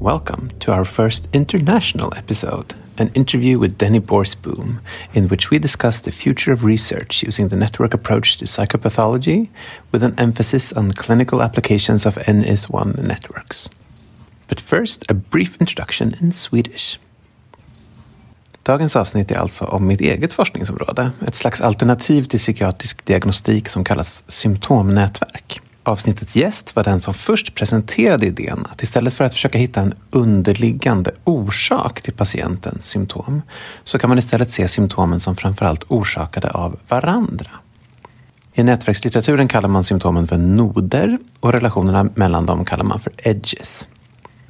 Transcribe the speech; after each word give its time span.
Welcome 0.00 0.50
to 0.60 0.72
our 0.72 0.84
first 0.84 1.26
international 1.32 2.14
episode, 2.14 2.72
an 2.98 3.10
interview 3.14 3.58
with 3.58 3.78
Denny 3.78 3.98
Borsboom, 3.98 4.78
in 5.12 5.26
which 5.26 5.50
we 5.50 5.58
discuss 5.58 5.98
the 5.98 6.12
future 6.12 6.52
of 6.52 6.62
research 6.62 7.24
using 7.24 7.48
the 7.48 7.56
network 7.56 7.94
approach 7.94 8.36
to 8.36 8.44
psychopathology 8.44 9.48
with 9.90 10.04
an 10.04 10.14
emphasis 10.16 10.72
on 10.72 10.92
clinical 10.92 11.42
applications 11.42 12.06
of 12.06 12.14
NS1 12.14 13.08
networks. 13.08 13.68
But 14.46 14.60
first, 14.60 15.10
a 15.10 15.14
brief 15.14 15.60
introduction 15.60 16.14
in 16.20 16.30
Swedish. 16.30 17.00
Dagens 18.62 18.96
avsnitt 18.96 19.30
är 19.30 19.38
alltså 19.38 19.64
om 19.64 19.86
mitt 19.86 20.00
eget 20.00 20.32
forskningsområde, 20.32 21.10
ett 21.26 21.34
slags 21.34 21.60
alternativ 21.60 22.24
till 22.24 22.38
psykiatrisk 22.38 23.04
diagnostik 23.04 23.68
som 23.68 23.84
kallas 23.84 24.24
symptomnätverk. 24.28 25.60
Avsnittets 25.88 26.36
gäst 26.36 26.76
var 26.76 26.84
den 26.84 27.00
som 27.00 27.14
först 27.14 27.54
presenterade 27.54 28.26
idén 28.26 28.66
att 28.70 28.82
istället 28.82 29.14
för 29.14 29.24
att 29.24 29.32
försöka 29.32 29.58
hitta 29.58 29.80
en 29.80 29.94
underliggande 30.10 31.10
orsak 31.24 32.02
till 32.02 32.12
patientens 32.12 32.84
symptom 32.86 33.42
så 33.84 33.98
kan 33.98 34.08
man 34.08 34.18
istället 34.18 34.50
se 34.50 34.68
symptomen 34.68 35.20
som 35.20 35.36
framförallt 35.36 35.84
orsakade 35.88 36.50
av 36.50 36.78
varandra. 36.88 37.50
I 38.54 38.62
nätverkslitteraturen 38.62 39.48
kallar 39.48 39.68
man 39.68 39.84
symptomen 39.84 40.26
för 40.26 40.36
noder 40.36 41.18
och 41.40 41.52
relationerna 41.52 42.10
mellan 42.14 42.46
dem 42.46 42.64
kallar 42.64 42.84
man 42.84 43.00
för 43.00 43.12
edges. 43.18 43.88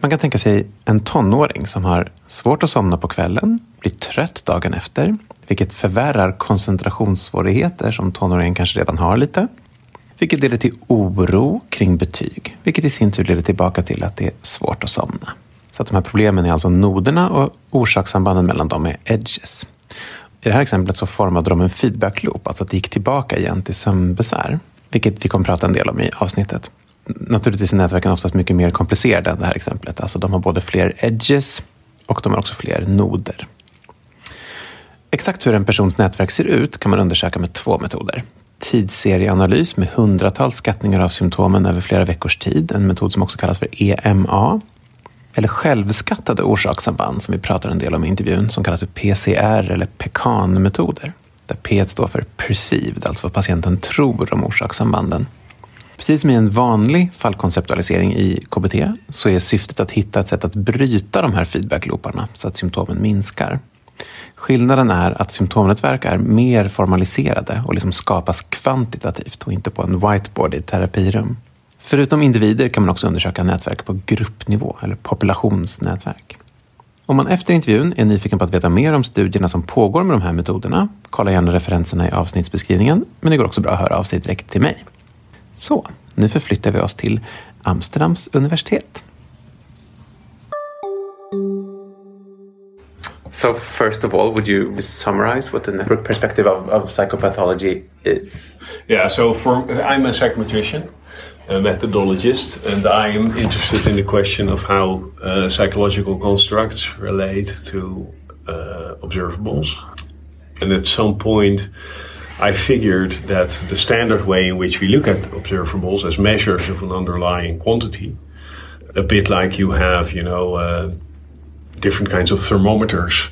Man 0.00 0.10
kan 0.10 0.18
tänka 0.18 0.38
sig 0.38 0.66
en 0.84 1.00
tonåring 1.00 1.66
som 1.66 1.84
har 1.84 2.12
svårt 2.26 2.62
att 2.62 2.70
somna 2.70 2.96
på 2.96 3.08
kvällen, 3.08 3.58
blir 3.80 3.92
trött 3.92 4.42
dagen 4.44 4.74
efter, 4.74 5.16
vilket 5.46 5.72
förvärrar 5.72 6.32
koncentrationssvårigheter 6.32 7.90
som 7.90 8.12
tonåringen 8.12 8.54
kanske 8.54 8.80
redan 8.80 8.98
har 8.98 9.16
lite 9.16 9.48
vilket 10.18 10.40
leder 10.40 10.56
till 10.56 10.74
oro 10.86 11.60
kring 11.68 11.96
betyg, 11.96 12.56
vilket 12.62 12.84
i 12.84 12.90
sin 12.90 13.12
tur 13.12 13.24
leder 13.24 13.42
tillbaka 13.42 13.82
till 13.82 14.04
att 14.04 14.16
det 14.16 14.26
är 14.26 14.32
svårt 14.42 14.84
att 14.84 14.90
somna. 14.90 15.32
Så 15.70 15.82
att 15.82 15.88
de 15.88 15.94
här 15.94 16.02
problemen 16.02 16.46
är 16.46 16.52
alltså 16.52 16.68
noderna 16.68 17.30
och 17.30 17.56
orsakssambanden 17.70 18.46
mellan 18.46 18.68
dem 18.68 18.86
är 18.86 18.96
edges. 19.04 19.66
I 20.40 20.48
det 20.48 20.52
här 20.52 20.60
exemplet 20.60 20.96
så 20.96 21.06
formade 21.06 21.50
de 21.50 21.60
en 21.60 21.70
feedback-loop, 21.70 22.48
alltså 22.48 22.64
att 22.64 22.70
det 22.70 22.76
gick 22.76 22.88
tillbaka 22.88 23.38
igen 23.38 23.62
till 23.62 23.74
sömnbesvär, 23.74 24.58
vilket 24.90 25.24
vi 25.24 25.28
kommer 25.28 25.44
prata 25.44 25.66
en 25.66 25.72
del 25.72 25.88
om 25.88 26.00
i 26.00 26.10
avsnittet. 26.16 26.70
Naturligtvis 27.04 27.72
är 27.72 27.76
nätverken 27.76 28.12
oftast 28.12 28.34
mycket 28.34 28.56
mer 28.56 28.70
komplicerade 28.70 29.30
än 29.30 29.38
det 29.38 29.46
här 29.46 29.54
exemplet. 29.54 30.00
Alltså 30.00 30.18
de 30.18 30.32
har 30.32 30.40
både 30.40 30.60
fler 30.60 30.94
edges 30.98 31.62
och 32.06 32.20
de 32.22 32.32
har 32.32 32.38
också 32.38 32.54
fler 32.54 32.84
noder. 32.86 33.46
Exakt 35.10 35.46
hur 35.46 35.54
en 35.54 35.64
persons 35.64 35.98
nätverk 35.98 36.30
ser 36.30 36.44
ut 36.44 36.78
kan 36.78 36.90
man 36.90 37.00
undersöka 37.00 37.38
med 37.38 37.52
två 37.52 37.78
metoder 37.78 38.22
tidsserieanalys 38.58 39.76
med 39.76 39.88
hundratals 39.88 40.56
skattningar 40.56 41.00
av 41.00 41.08
symptomen 41.08 41.66
över 41.66 41.80
flera 41.80 42.04
veckors 42.04 42.36
tid, 42.36 42.72
en 42.72 42.86
metod 42.86 43.12
som 43.12 43.22
också 43.22 43.38
kallas 43.38 43.58
för 43.58 43.68
EMA. 43.82 44.60
Eller 45.34 45.48
självskattade 45.48 46.42
orsakssamband 46.42 47.22
som 47.22 47.32
vi 47.32 47.38
pratar 47.40 47.70
en 47.70 47.78
del 47.78 47.94
om 47.94 48.04
i 48.04 48.08
intervjun, 48.08 48.50
som 48.50 48.64
kallas 48.64 48.80
för 48.80 48.86
PCR 48.86 49.70
eller 49.70 49.86
PECAN-metoder. 49.86 51.12
Där 51.46 51.56
P 51.56 51.84
står 51.88 52.06
för 52.06 52.24
perceived, 52.36 53.06
alltså 53.06 53.26
vad 53.26 53.32
patienten 53.32 53.78
tror 53.78 54.34
om 54.34 54.44
orsakssambanden. 54.44 55.26
Precis 55.96 56.20
som 56.20 56.30
i 56.30 56.34
en 56.34 56.50
vanlig 56.50 57.10
fallkonceptualisering 57.14 58.14
i 58.14 58.40
KBT 58.50 58.74
så 59.08 59.28
är 59.28 59.38
syftet 59.38 59.80
att 59.80 59.90
hitta 59.90 60.20
ett 60.20 60.28
sätt 60.28 60.44
att 60.44 60.54
bryta 60.54 61.22
de 61.22 61.32
här 61.32 61.44
feedbacklooparna 61.44 62.28
så 62.34 62.48
att 62.48 62.56
symptomen 62.56 63.02
minskar. 63.02 63.58
Skillnaden 64.34 64.90
är 64.90 65.22
att 65.22 65.32
symptomnätverk 65.32 66.04
är 66.04 66.18
mer 66.18 66.68
formaliserade 66.68 67.62
och 67.66 67.74
liksom 67.74 67.92
skapas 67.92 68.42
kvantitativt 68.42 69.42
och 69.42 69.52
inte 69.52 69.70
på 69.70 69.82
en 69.82 69.98
whiteboard 69.98 70.54
i 70.54 70.56
ett 70.56 70.66
terapirum. 70.66 71.36
Förutom 71.78 72.22
individer 72.22 72.68
kan 72.68 72.82
man 72.82 72.90
också 72.90 73.06
undersöka 73.06 73.44
nätverk 73.44 73.84
på 73.84 73.98
gruppnivå 74.06 74.76
eller 74.82 74.94
populationsnätverk. 74.94 76.38
Om 77.06 77.16
man 77.16 77.26
efter 77.26 77.54
intervjun 77.54 77.94
är 77.96 78.04
nyfiken 78.04 78.38
på 78.38 78.44
att 78.44 78.54
veta 78.54 78.68
mer 78.68 78.92
om 78.92 79.04
studierna 79.04 79.48
som 79.48 79.62
pågår 79.62 80.04
med 80.04 80.14
de 80.14 80.22
här 80.22 80.32
metoderna, 80.32 80.88
kolla 81.10 81.32
gärna 81.32 81.52
referenserna 81.52 82.08
i 82.08 82.10
avsnittsbeskrivningen, 82.10 83.04
men 83.20 83.30
det 83.30 83.36
går 83.36 83.44
också 83.44 83.60
bra 83.60 83.72
att 83.72 83.80
höra 83.80 83.96
av 83.96 84.02
sig 84.02 84.18
direkt 84.18 84.50
till 84.50 84.60
mig. 84.60 84.84
Så, 85.54 85.86
nu 86.14 86.28
förflyttar 86.28 86.72
vi 86.72 86.80
oss 86.80 86.94
till 86.94 87.20
Amsterdams 87.62 88.28
universitet. 88.32 89.04
So, 93.30 93.54
first 93.54 94.04
of 94.04 94.14
all, 94.14 94.32
would 94.32 94.46
you 94.46 94.80
summarize 94.80 95.52
what 95.52 95.64
the 95.64 95.72
network 95.72 96.04
perspective 96.04 96.46
of, 96.46 96.68
of 96.68 96.88
psychopathology 96.88 97.84
is? 98.04 98.58
Yeah, 98.88 99.08
so 99.08 99.34
for 99.34 99.56
I'm 99.82 100.06
a 100.06 100.10
psychometrician, 100.10 100.90
a 101.48 101.54
methodologist, 101.54 102.64
and 102.66 102.86
I'm 102.86 103.36
interested 103.36 103.86
in 103.86 103.96
the 103.96 104.02
question 104.02 104.48
of 104.48 104.62
how 104.62 105.10
uh, 105.22 105.48
psychological 105.48 106.18
constructs 106.18 106.98
relate 106.98 107.54
to 107.66 108.12
uh, 108.46 108.94
observables. 109.02 109.68
And 110.60 110.72
at 110.72 110.86
some 110.86 111.18
point, 111.18 111.68
I 112.40 112.52
figured 112.52 113.12
that 113.26 113.50
the 113.68 113.76
standard 113.76 114.26
way 114.26 114.48
in 114.48 114.58
which 114.58 114.80
we 114.80 114.88
look 114.88 115.08
at 115.08 115.22
observables 115.32 116.04
as 116.04 116.18
measures 116.18 116.68
of 116.68 116.82
an 116.82 116.92
underlying 116.92 117.58
quantity, 117.58 118.16
a 118.94 119.02
bit 119.02 119.28
like 119.28 119.58
you 119.58 119.72
have, 119.72 120.12
you 120.12 120.22
know, 120.22 120.54
uh, 120.54 120.90
different 121.80 122.10
kinds 122.10 122.30
of 122.30 122.44
thermometers 122.44 123.28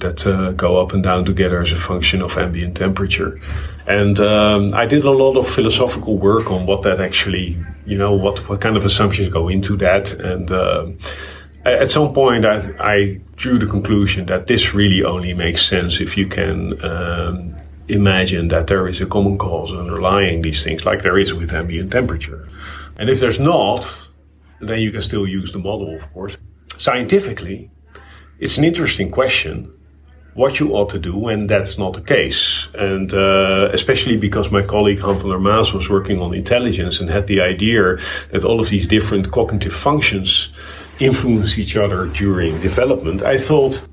that 0.00 0.26
uh, 0.26 0.52
go 0.52 0.80
up 0.80 0.92
and 0.92 1.02
down 1.02 1.24
together 1.24 1.62
as 1.62 1.72
a 1.72 1.76
function 1.76 2.22
of 2.22 2.36
ambient 2.36 2.76
temperature. 2.76 3.40
And 3.86 4.18
um, 4.20 4.74
I 4.74 4.86
did 4.86 5.04
a 5.04 5.10
lot 5.10 5.36
of 5.36 5.48
philosophical 5.48 6.18
work 6.18 6.50
on 6.50 6.66
what 6.66 6.82
that 6.82 7.00
actually, 7.00 7.58
you 7.86 7.98
know, 7.98 8.14
what, 8.14 8.48
what 8.48 8.60
kind 8.60 8.76
of 8.76 8.84
assumptions 8.84 9.28
go 9.28 9.48
into 9.48 9.76
that. 9.78 10.12
And 10.12 10.50
uh, 10.50 10.90
at 11.64 11.90
some 11.90 12.12
point, 12.12 12.44
I, 12.44 12.58
I, 12.78 13.20
drew 13.36 13.58
the 13.58 13.66
conclusion 13.66 14.26
that 14.26 14.46
this 14.48 14.74
really 14.74 15.02
only 15.02 15.32
makes 15.32 15.64
sense 15.66 15.98
if 15.98 16.14
you 16.14 16.26
can 16.26 16.82
um, 16.84 17.56
imagine 17.88 18.48
that 18.48 18.66
there 18.66 18.86
is 18.86 19.00
a 19.00 19.06
common 19.06 19.38
cause 19.38 19.72
underlying 19.72 20.42
these 20.42 20.62
things, 20.62 20.84
like 20.84 21.02
there 21.02 21.18
is 21.18 21.32
with 21.32 21.54
ambient 21.54 21.90
temperature. 21.90 22.46
And 22.98 23.08
if 23.08 23.18
there's 23.18 23.40
not, 23.40 23.88
then 24.60 24.80
you 24.80 24.92
can 24.92 25.00
still 25.00 25.26
use 25.26 25.52
the 25.52 25.58
model, 25.58 25.96
of 25.96 26.12
course. 26.12 26.36
Scientifically, 26.76 27.70
it's 28.40 28.58
an 28.58 28.64
interesting 28.64 29.10
question 29.10 29.72
what 30.34 30.60
you 30.60 30.72
ought 30.72 30.88
to 30.90 30.98
do 30.98 31.16
when 31.16 31.46
that's 31.46 31.76
not 31.76 31.92
the 31.92 32.00
case. 32.00 32.68
And 32.74 33.12
uh, 33.12 33.68
especially 33.72 34.16
because 34.16 34.50
my 34.50 34.62
colleague 34.62 35.00
Han 35.00 35.18
van 35.18 35.30
der 35.30 35.38
Maas 35.38 35.72
was 35.72 35.88
working 35.88 36.20
on 36.20 36.34
intelligence 36.34 37.00
and 37.00 37.10
had 37.10 37.26
the 37.26 37.40
idea 37.40 37.98
that 38.32 38.44
all 38.44 38.60
of 38.60 38.68
these 38.68 38.86
different 38.86 39.30
cognitive 39.32 39.74
functions 39.74 40.50
influence 40.98 41.58
each 41.58 41.76
other 41.76 42.06
during 42.06 42.60
development, 42.60 43.22
I 43.22 43.38
thought 43.38 43.86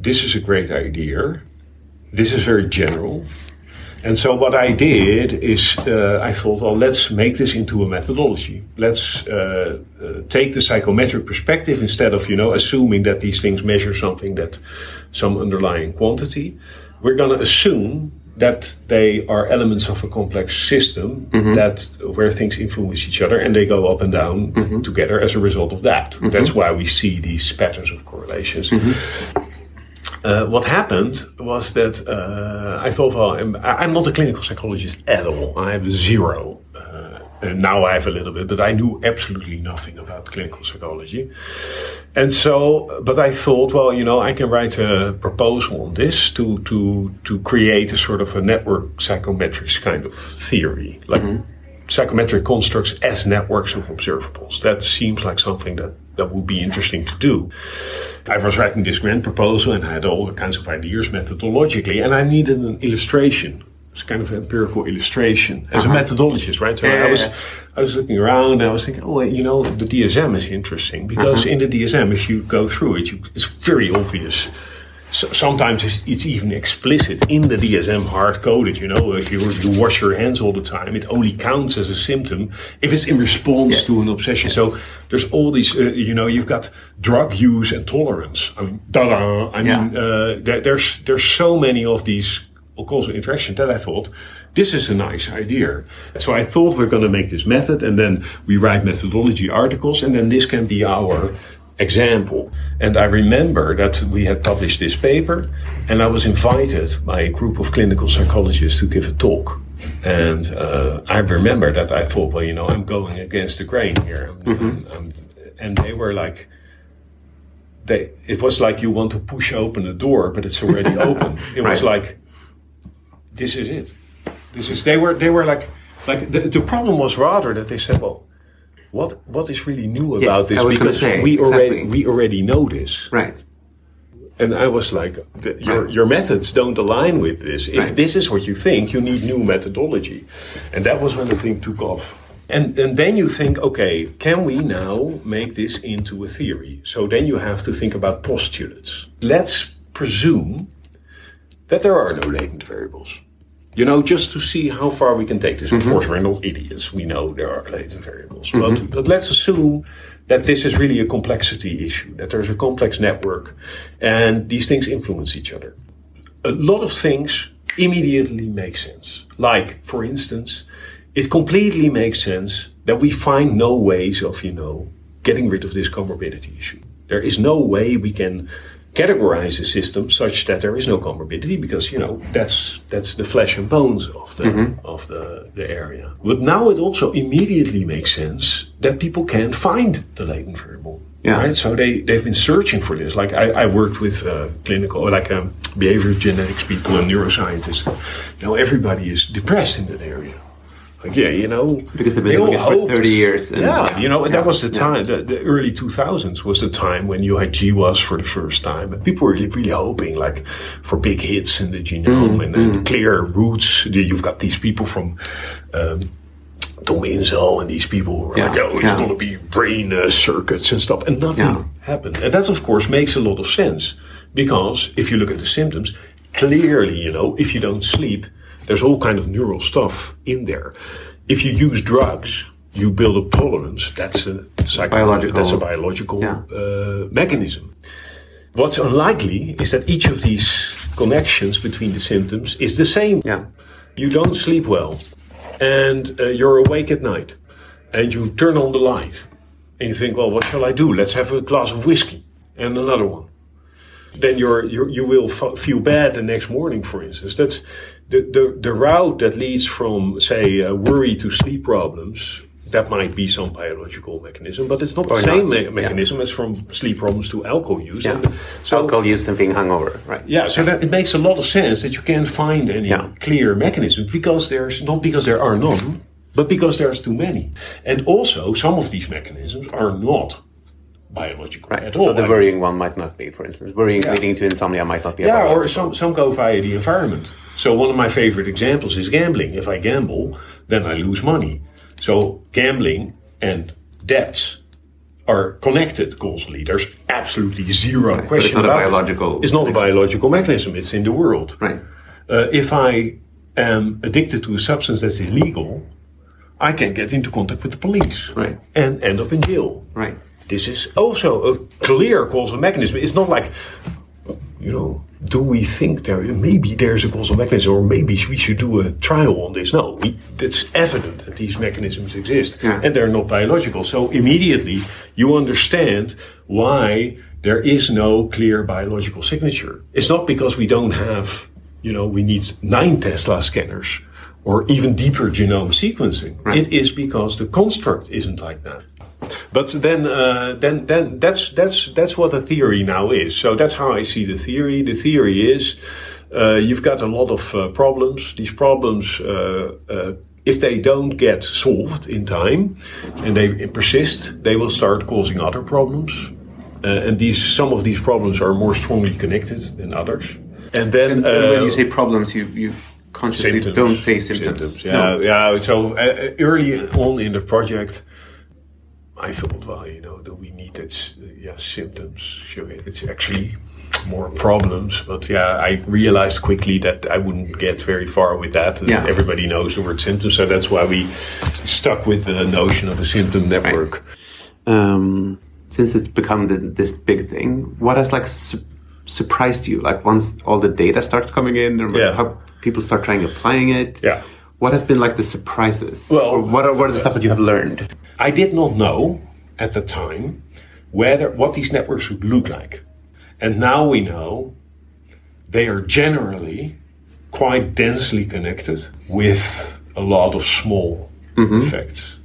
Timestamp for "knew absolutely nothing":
38.72-39.98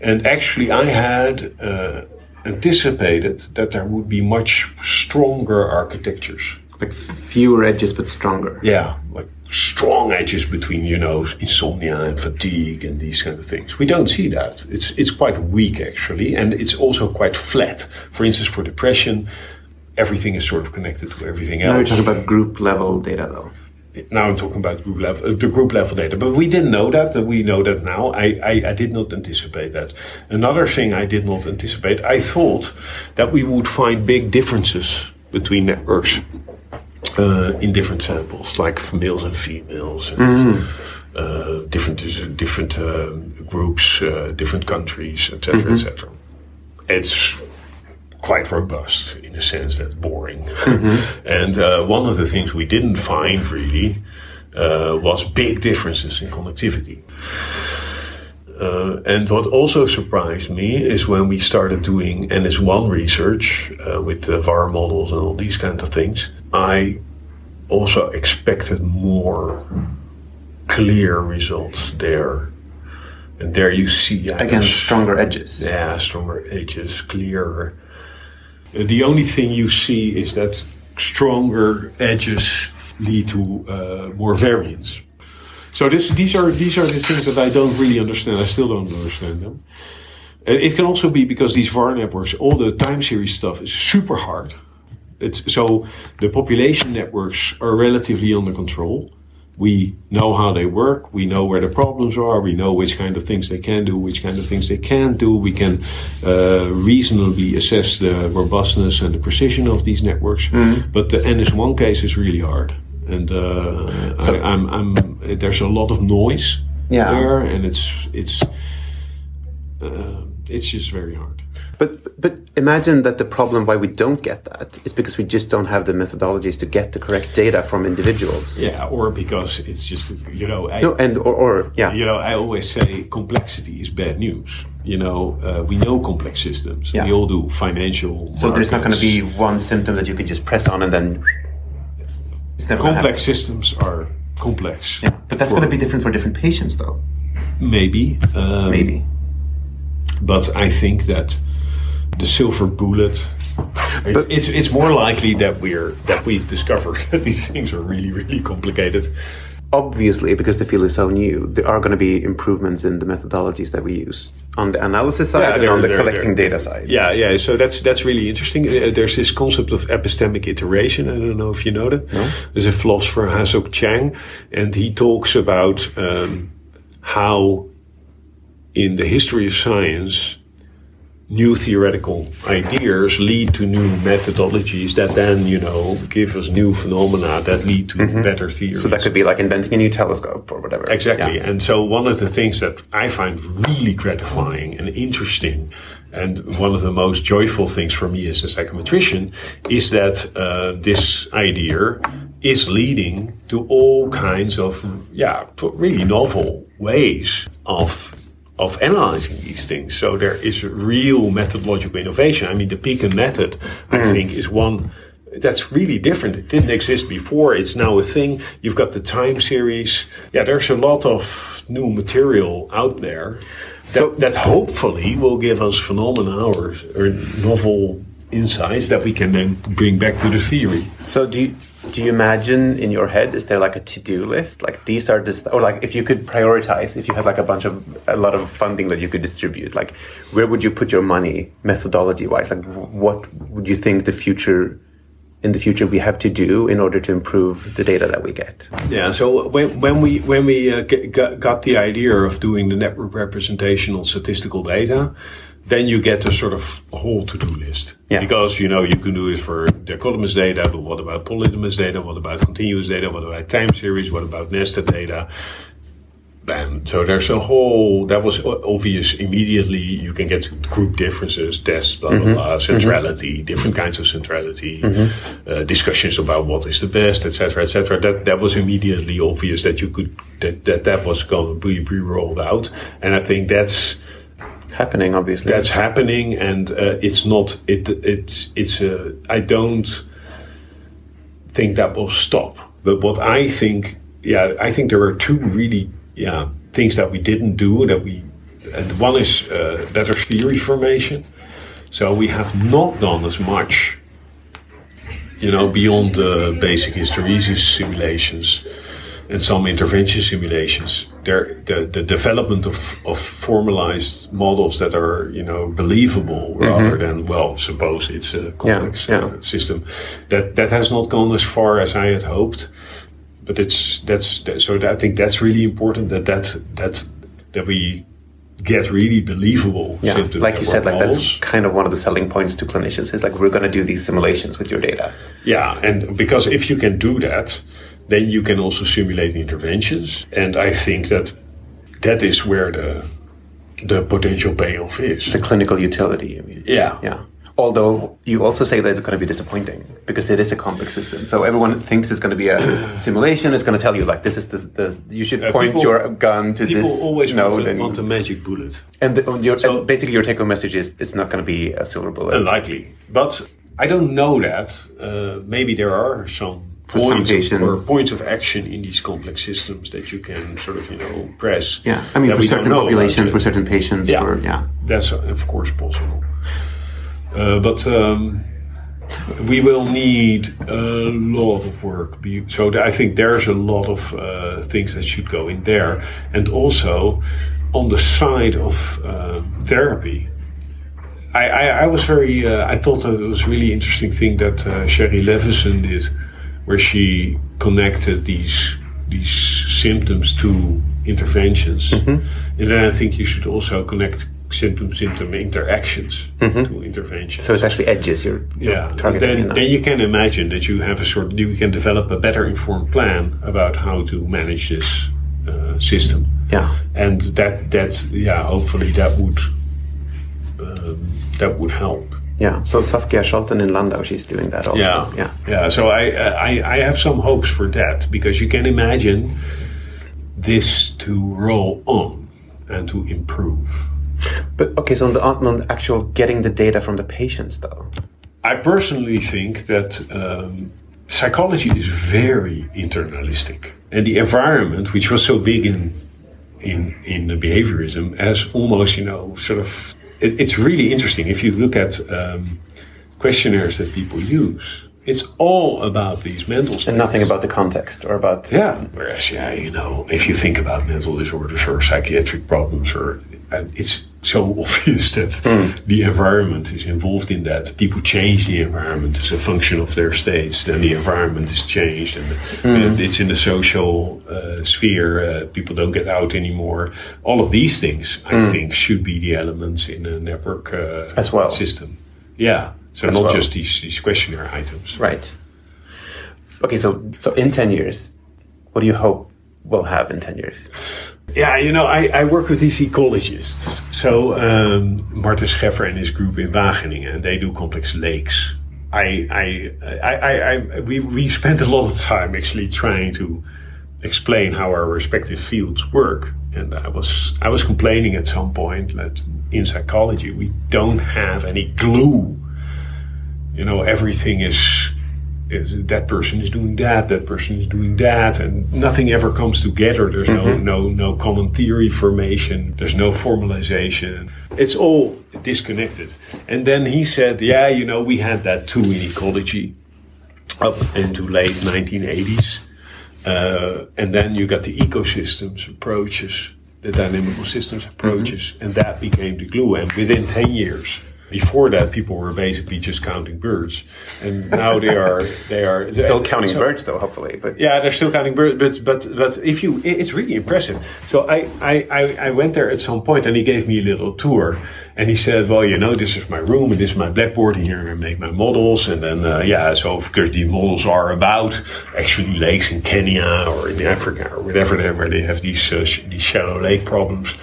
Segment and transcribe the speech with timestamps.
[0.00, 2.02] And actually, I had uh,
[2.44, 6.56] anticipated that there would be much stronger architectures.
[6.80, 8.60] Like fewer edges but stronger.
[8.62, 9.28] Yeah, like
[9.74, 13.76] strong edges between you know insomnia and fatigue and these kind of things.
[13.82, 14.64] We don't see that.
[14.76, 17.78] It's it's quite weak actually, and it's also quite flat.
[18.12, 19.28] For instance, for depression,
[19.96, 21.72] everything is sort of connected to everything else.
[21.72, 23.50] Now you're talking about group level data though.
[24.10, 26.88] Now I'm talking about group level, uh, the group level data, but we didn't know
[26.96, 27.08] that.
[27.14, 28.02] That we know that now.
[28.24, 29.94] I, I, I did not anticipate that.
[30.30, 31.98] Another thing I did not anticipate.
[32.04, 32.72] I thought
[33.16, 34.88] that we would find big differences
[35.32, 36.20] between networks
[37.18, 40.64] uh, in different samples, like for males and females, and
[41.14, 41.98] uh, different
[42.36, 43.10] different uh,
[43.46, 46.08] groups, uh, different countries, etc., etc.
[46.88, 47.36] It's
[48.20, 50.48] quite robust in a sense that's boring.
[51.26, 53.96] and uh, one of the things we didn't find really
[54.56, 57.02] uh, was big differences in connectivity.
[58.60, 64.22] Uh, and what also surprised me is when we started doing NS1 research uh, with
[64.22, 67.00] the VAR models and all these kind of things, I
[67.68, 69.64] also expected more
[70.68, 72.50] clear results there.
[73.40, 75.60] And there you see yeah, Again, there's- stronger edges.
[75.60, 77.74] yeah, stronger edges, clearer.
[78.72, 80.64] Uh, the only thing you see is that
[80.98, 82.70] stronger edges
[83.00, 85.00] lead to uh, more variance.
[85.74, 88.38] So this, these are these are the things that I don't really understand.
[88.38, 89.64] I still don't understand them.
[90.46, 93.72] And it can also be because these VAR networks, all the time series stuff is
[93.72, 94.54] super hard.
[95.18, 95.86] It's, so
[96.20, 99.10] the population networks are relatively under control.
[99.56, 101.14] We know how they work.
[101.14, 102.40] We know where the problems are.
[102.40, 105.16] We know which kind of things they can do, which kind of things they can't
[105.16, 105.34] do.
[105.36, 105.78] We can
[106.24, 110.48] uh, reasonably assess the robustness and the precision of these networks.
[110.92, 112.74] But the NS1 case is really hard,
[113.08, 113.86] and uh,
[114.20, 116.58] I, I'm, I'm, there's a lot of noise
[116.90, 117.10] Yeah.
[117.10, 118.42] there, and it's it's
[119.80, 121.42] uh, it's just very hard.
[121.78, 125.50] But but imagine that the problem why we don't get that is because we just
[125.50, 128.58] don't have the methodologies to get the correct data from individuals.
[128.60, 131.92] Yeah, or because it's just you know I, No, and or, or yeah.
[131.92, 134.64] you know I always say complexity is bad news.
[134.84, 136.92] You know uh, we know complex systems.
[136.94, 137.04] Yeah.
[137.06, 138.34] We all do financial.
[138.34, 140.92] So there's not going to be one symptom that you could just press on and
[140.92, 141.24] then
[142.56, 144.06] it's never complex systems are
[144.38, 145.00] complex.
[145.02, 147.00] Yeah, but that's going to be different for different patients, though.
[147.60, 149.04] maybe um, Maybe.
[150.22, 151.38] but I think that
[152.18, 153.26] the silver bullet.
[154.04, 158.12] It's, it's, it's more likely that we're that we've discovered that these things are really
[158.12, 159.08] really complicated.
[159.74, 163.06] Obviously, because the field is so new, there are going to be improvements in the
[163.06, 166.88] methodologies that we use on the analysis side and on the collecting data side.
[166.88, 167.36] Yeah, yeah.
[167.36, 168.68] So that's that's really interesting.
[168.68, 171.08] Uh, there's this concept of epistemic iteration.
[171.08, 172.08] I don't know if you know that.
[172.52, 174.16] There's a philosopher Hasok Chang,
[174.52, 176.52] and he talks about um,
[177.00, 177.66] how
[178.74, 180.36] in the history of science
[181.28, 187.40] new theoretical ideas lead to new methodologies that then, you know, give us new phenomena
[187.42, 188.78] that lead to better theories.
[188.78, 188.82] Mm-hmm.
[188.82, 190.84] So that could be like inventing a new telescope or whatever.
[190.90, 191.36] Exactly.
[191.36, 191.48] Yeah.
[191.48, 195.72] And so one of the things that I find really gratifying and interesting,
[196.12, 199.32] and one of the most joyful things for me as a psychometrician,
[199.70, 202.00] is that uh, this idea
[202.42, 208.14] is leading to all kinds of, yeah, to really novel ways of
[208.58, 209.96] of analyzing these things.
[209.96, 212.48] So there is real methodological innovation.
[212.48, 213.58] I mean, the PECAN method,
[213.90, 214.12] I hmm.
[214.12, 214.90] think, is one
[215.38, 216.36] that's really different.
[216.36, 217.54] It didn't exist before.
[217.54, 218.40] It's now a thing.
[218.62, 220.06] You've got the time series.
[220.32, 223.40] Yeah, there's a lot of new material out there
[223.86, 227.08] that, So- that hopefully will give us phenomena or, or
[227.42, 228.03] novel
[228.34, 230.86] insights that we can then bring back to the theory.
[231.04, 231.54] So do you,
[231.92, 235.08] do you imagine in your head is there like a to do list like these
[235.10, 237.74] are this or like if you could prioritize if you had like a bunch of
[238.08, 239.94] a lot of funding that you could distribute like
[240.32, 244.80] where would you put your money methodology wise like what would you think the future
[245.42, 248.32] in the future we have to do in order to improve the data that we
[248.32, 249.12] get Yeah.
[249.12, 252.76] So when when we when we uh, g- g- got the idea of doing the
[252.76, 255.14] network representation on statistical data,
[255.66, 257.94] then you get a sort of whole to do list.
[258.10, 258.20] Yeah.
[258.20, 261.76] Because you know you can do it for the dichotomous data, but what about polytomous
[261.76, 262.00] data?
[262.00, 263.10] What about continuous data?
[263.10, 264.12] What about time series?
[264.12, 265.28] What about nested data?
[266.46, 269.78] And so there's a whole that was obvious immediately.
[269.78, 272.34] You can get group differences, tests, blah blah mm-hmm.
[272.34, 272.60] blah, mm-hmm.
[272.60, 275.50] centrality, different kinds of centrality, mm-hmm.
[275.50, 277.98] uh, discussions about what is the best, etc., etc.
[277.98, 281.78] That that was immediately obvious that you could that that, that was going to be,
[281.78, 283.96] be rolled out, and I think that's
[284.74, 290.04] happening obviously that's happening, and uh, it's not it it's it's a I don't
[291.54, 292.58] think that will stop.
[292.82, 297.18] But what I think, yeah, I think there are two really yeah things that we
[297.18, 298.22] didn't do that we,
[298.74, 301.24] and one is uh, better theory formation.
[301.90, 303.96] So we have not done as much,
[305.38, 308.64] you know, beyond the basic hysteresis simulations
[309.28, 311.06] and some intervention simulations.
[311.24, 317.26] There, the, the development of, of formalized models that are, you know, believable rather than,
[317.26, 319.24] well, suppose it's a complex yeah.
[319.24, 319.84] Uh, system.
[320.28, 322.68] That that has not gone as far as I had hoped.
[323.44, 324.78] But it's that's that, so.
[324.78, 326.08] That, I think that's really important.
[326.08, 327.04] That that that
[327.52, 328.04] that we
[328.62, 329.98] get really believable.
[330.00, 333.12] yeah like you said like that's kind of one of the selling points to clinicians
[333.12, 335.12] is like we're going to do these simulations with your data
[335.44, 337.60] Yeah, and because if you can do that,
[338.08, 340.26] then you can also simulate the interventions.
[340.32, 341.32] And I think that
[342.02, 343.04] that is where the
[343.86, 345.32] the potential payoff is.
[345.32, 346.62] the clinical utility I mean.
[346.66, 346.98] yeah.
[347.02, 347.18] Yeah.
[347.56, 350.92] Although you also say that it's going to be disappointing because it is a complex
[350.92, 351.24] system.
[351.24, 352.58] So everyone thinks it's going to be a
[352.96, 353.54] simulation.
[353.54, 354.64] It's going to tell you like this is this.
[354.74, 357.70] this you should Uh, point people- your gun to People this always node, want, a,
[357.70, 358.80] and, want a magic bullet.
[359.00, 361.72] and, the, your, So- and basically your take-home message is it's not going to be
[361.74, 362.34] a silver bullet.
[362.36, 362.88] Unlikely.
[363.12, 363.32] But
[363.78, 364.68] I don't know that.
[364.98, 366.60] Uh, maybe there are some
[366.94, 367.62] For some points of, patients.
[367.62, 371.28] or points of action in these complex systems that you can sort of, you know,
[371.38, 371.80] press.
[371.84, 374.20] Yeah, I mean for certain populations, for certain patients, Yeah.
[374.20, 374.66] for yeah.
[374.86, 376.24] That's uh, of course possible.
[377.34, 378.44] Uh, but um,
[379.48, 382.18] we will need a lot of work.
[382.48, 386.02] So I think there's a lot of uh, things that should go in there.
[386.32, 387.22] And also
[387.72, 390.28] on the side of um, therapy,
[391.34, 394.64] I, I, I was very, uh, I thought that it was really interesting thing that
[394.66, 396.08] uh, Cheri Levinson did,
[396.64, 398.74] where she connected these
[399.08, 401.92] these symptoms to interventions.
[401.92, 407.44] And then I think you should also connect symptom symptom interactions to interventions.
[407.44, 409.54] So it's actually edges you're, you're yeah, then, you know.
[409.54, 412.46] then you can imagine that you have a sort of, you can develop a better
[412.46, 415.08] informed plan about how to manage this
[415.48, 416.76] uh, system yeah.
[416.94, 419.38] and that that yeah hopefully that would
[420.60, 420.98] um,
[421.38, 422.62] that would help Yeah.
[422.64, 424.80] So Saskia Scholten in Landau, she's doing that also.
[424.88, 425.30] yeah Yeah.
[425.52, 426.02] yeah so I,
[426.48, 429.20] I i have some hopes for that because you can imagine
[430.48, 431.12] this to
[431.46, 432.10] roll on
[432.74, 433.68] and to improve
[434.56, 437.82] But okay, so on the, on the actual getting the data from the patients though.
[438.52, 440.52] i personally think that um,
[441.08, 441.86] psychology is
[442.20, 443.60] very internalistic
[443.94, 445.80] and the environment which was so big in
[446.72, 446.80] in
[447.14, 449.68] in behaviorism as almost you know sort of
[450.24, 451.28] it, it's really interesting.
[451.28, 452.58] If you look at um,
[453.18, 458.04] questionnaires that people use it's all about these mental states And nothing about the context
[458.04, 458.84] or about yeah.
[458.94, 463.20] Whereas yeah you know if you think about mental disorders or psychiatric problems or
[463.52, 465.32] uh, it's so obvious that
[465.86, 467.76] the environment is involved in that.
[467.76, 472.16] People change the environment as a function of their states, then the environment is changed,
[472.16, 472.26] and,
[472.64, 475.24] and it's in the social uh, sphere.
[475.24, 476.92] Uh, people don't get out anymore.
[477.22, 481.32] All of these things, I think, should be the elements in a network uh, As
[481.32, 481.50] well.
[481.50, 481.96] system.
[482.36, 483.32] Yeah, so As not well.
[483.34, 484.98] just these these questionnaire items.
[484.98, 485.30] Right.
[486.64, 488.10] Okay, so so in ten years,
[488.72, 489.30] what do you hope
[489.64, 490.68] we'll have in ten years?
[491.32, 493.82] Yeah, you know, I, I work with these ecologists.
[493.92, 498.54] So um, Martin Scheffer and his group in Wageningen, and they do complex lakes.
[498.92, 503.42] I, I, I, I, I we, we spent a lot of time actually trying to
[504.02, 506.32] explain how our respective fields work.
[506.54, 511.44] And I was I was complaining at some point that in psychology we don't have
[511.44, 512.38] any glue.
[513.54, 514.56] You know, everything is
[515.50, 519.60] is that person is doing that, that person is doing that, and nothing ever comes
[519.60, 520.10] together.
[520.10, 522.74] There's no no no common theory formation.
[522.78, 524.30] There's no formalization.
[524.56, 526.14] It's all disconnected.
[526.48, 529.74] And then he said, "Yeah, you know, we had that too in ecology,
[530.60, 532.60] up into late 1980s,
[533.26, 539.36] uh, and then you got the ecosystems approaches, the dynamical systems approaches, and that became
[539.36, 539.74] the glue.
[539.74, 541.00] And within 10 years."
[541.40, 543.82] Before that, people were basically just counting birds,
[544.22, 547.34] and now they are they are Still counting so- birds, though, hopefully.
[547.44, 550.78] But yeah, they're still counting birds, but but but if you, it's really impressive.
[551.10, 553.82] So I, I I I went there at some point, and he gave me a
[553.82, 554.56] little tour,
[554.96, 557.56] and he said, "Well, you know, this is my room, and this is my blackboard,
[557.56, 560.86] and here I make my models, and then uh, yeah, so of course these models
[560.86, 561.60] are about
[561.98, 565.84] actually lakes in Kenya or in Africa or whatever, they- where they have these uh,
[565.84, 567.34] sh- these shallow lake problems."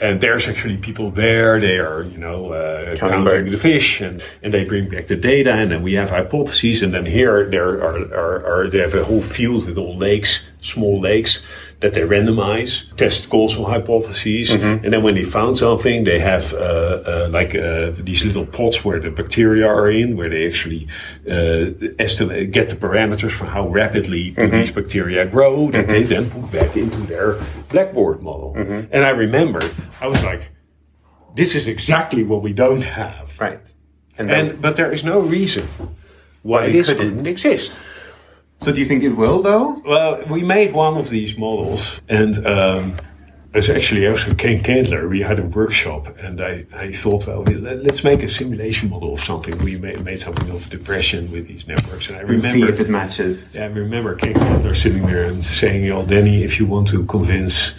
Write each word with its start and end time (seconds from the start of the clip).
And 0.00 0.20
there's 0.20 0.46
actually 0.46 0.76
people 0.76 1.10
there. 1.10 1.58
They 1.58 1.78
are, 1.78 2.04
you 2.04 2.18
know, 2.18 2.52
uh, 2.52 2.94
counting 2.96 3.24
birds. 3.24 3.52
the 3.52 3.58
fish, 3.58 4.00
and, 4.00 4.22
and 4.42 4.54
they 4.54 4.64
bring 4.64 4.88
back 4.88 5.08
the 5.08 5.16
data, 5.16 5.52
and 5.52 5.72
then 5.72 5.82
we 5.82 5.94
have 5.94 6.10
hypotheses, 6.10 6.82
and 6.82 6.94
then 6.94 7.04
here 7.04 7.50
there 7.50 7.82
are, 7.82 8.14
are, 8.14 8.46
are 8.46 8.70
they 8.70 8.78
have 8.78 8.94
a 8.94 9.02
whole 9.02 9.22
field 9.22 9.66
with 9.66 9.76
all 9.76 9.96
lakes, 9.96 10.44
small 10.60 11.00
lakes 11.00 11.42
that 11.80 11.94
they 11.94 12.00
randomize, 12.00 12.84
test 12.96 13.30
causal 13.30 13.64
hypotheses, 13.64 14.50
and 14.50 14.92
then 14.92 15.02
when 15.04 15.14
they 15.14 15.22
found 15.22 15.56
something, 15.56 16.02
they 16.02 16.18
have 16.18 16.52
uh, 16.52 16.56
uh, 16.56 17.28
like 17.30 17.54
uh, 17.54 17.92
these 17.94 18.24
little 18.24 18.44
pots 18.46 18.84
where 18.84 18.98
the 18.98 19.10
bacteria 19.10 19.64
are 19.66 19.88
in, 19.88 20.16
where 20.16 20.28
they 20.28 20.44
actually 20.46 20.88
uh, 21.30 21.70
estimate 22.00 22.50
get 22.50 22.68
the 22.68 22.74
parameters 22.74 23.30
for 23.30 23.46
how 23.46 23.68
rapidly 23.68 24.30
these 24.30 24.72
bacteria 24.72 25.24
grow, 25.26 25.70
that 25.70 25.86
they 25.86 26.02
then 26.02 26.28
put 26.30 26.50
back 26.50 26.76
into 26.76 26.98
their 27.06 27.40
blackboard 27.70 28.22
model. 28.22 28.54
And 28.56 29.04
I 29.04 29.10
remember, 29.10 29.60
I 30.00 30.08
was 30.08 30.22
like, 30.24 30.50
this 31.36 31.54
is 31.54 31.68
exactly 31.68 32.24
what 32.24 32.42
we 32.42 32.52
don't 32.52 32.82
have. 32.82 33.38
right, 33.38 33.60
and, 34.18 34.28
then, 34.28 34.46
And 34.50 34.60
but 34.60 34.74
there 34.74 34.92
is 34.92 35.04
no 35.04 35.20
reason 35.20 35.68
why 36.42 36.72
this 36.72 36.88
couldn't 36.88 37.26
exist. 37.26 37.80
So 38.60 38.72
do 38.72 38.80
you 38.80 38.86
think 38.86 39.02
it 39.04 39.10
will 39.16 39.40
though? 39.42 39.80
Well, 39.84 40.22
we 40.28 40.42
made 40.42 40.72
one 40.72 40.96
of 40.96 41.10
these 41.10 41.38
models, 41.38 42.00
and 42.08 42.44
um, 42.46 42.96
it's 43.54 43.68
actually 43.68 44.06
also 44.08 44.34
Ken 44.34 44.60
Kendler. 44.62 45.08
We 45.08 45.22
had 45.22 45.38
a 45.38 45.42
workshop, 45.44 46.08
and 46.18 46.40
I, 46.40 46.66
I 46.74 46.92
thought, 46.92 47.26
well, 47.26 47.42
let- 47.42 47.82
let's 47.84 48.02
make 48.02 48.22
a 48.24 48.28
simulation 48.28 48.90
model 48.90 49.14
of 49.14 49.20
something. 49.22 49.56
We 49.58 49.78
made, 49.78 50.04
made 50.04 50.18
something 50.18 50.50
of 50.50 50.68
depression 50.70 51.30
with 51.30 51.46
these 51.46 51.66
networks, 51.68 52.08
and 52.08 52.16
I 52.16 52.20
And 52.20 52.30
remember 52.30 52.48
see 52.48 52.62
if 52.64 52.80
it 52.80 52.90
matches. 52.90 53.56
I 53.56 53.66
remember 53.66 54.16
Ken 54.16 54.34
Kendler 54.34 54.74
sitting 54.76 55.06
there 55.06 55.26
and 55.26 55.42
saying, 55.44 55.84
"Yo, 55.84 56.04
Danny, 56.04 56.42
if 56.42 56.58
you 56.58 56.66
want 56.66 56.88
to 56.88 57.04
convince 57.06 57.72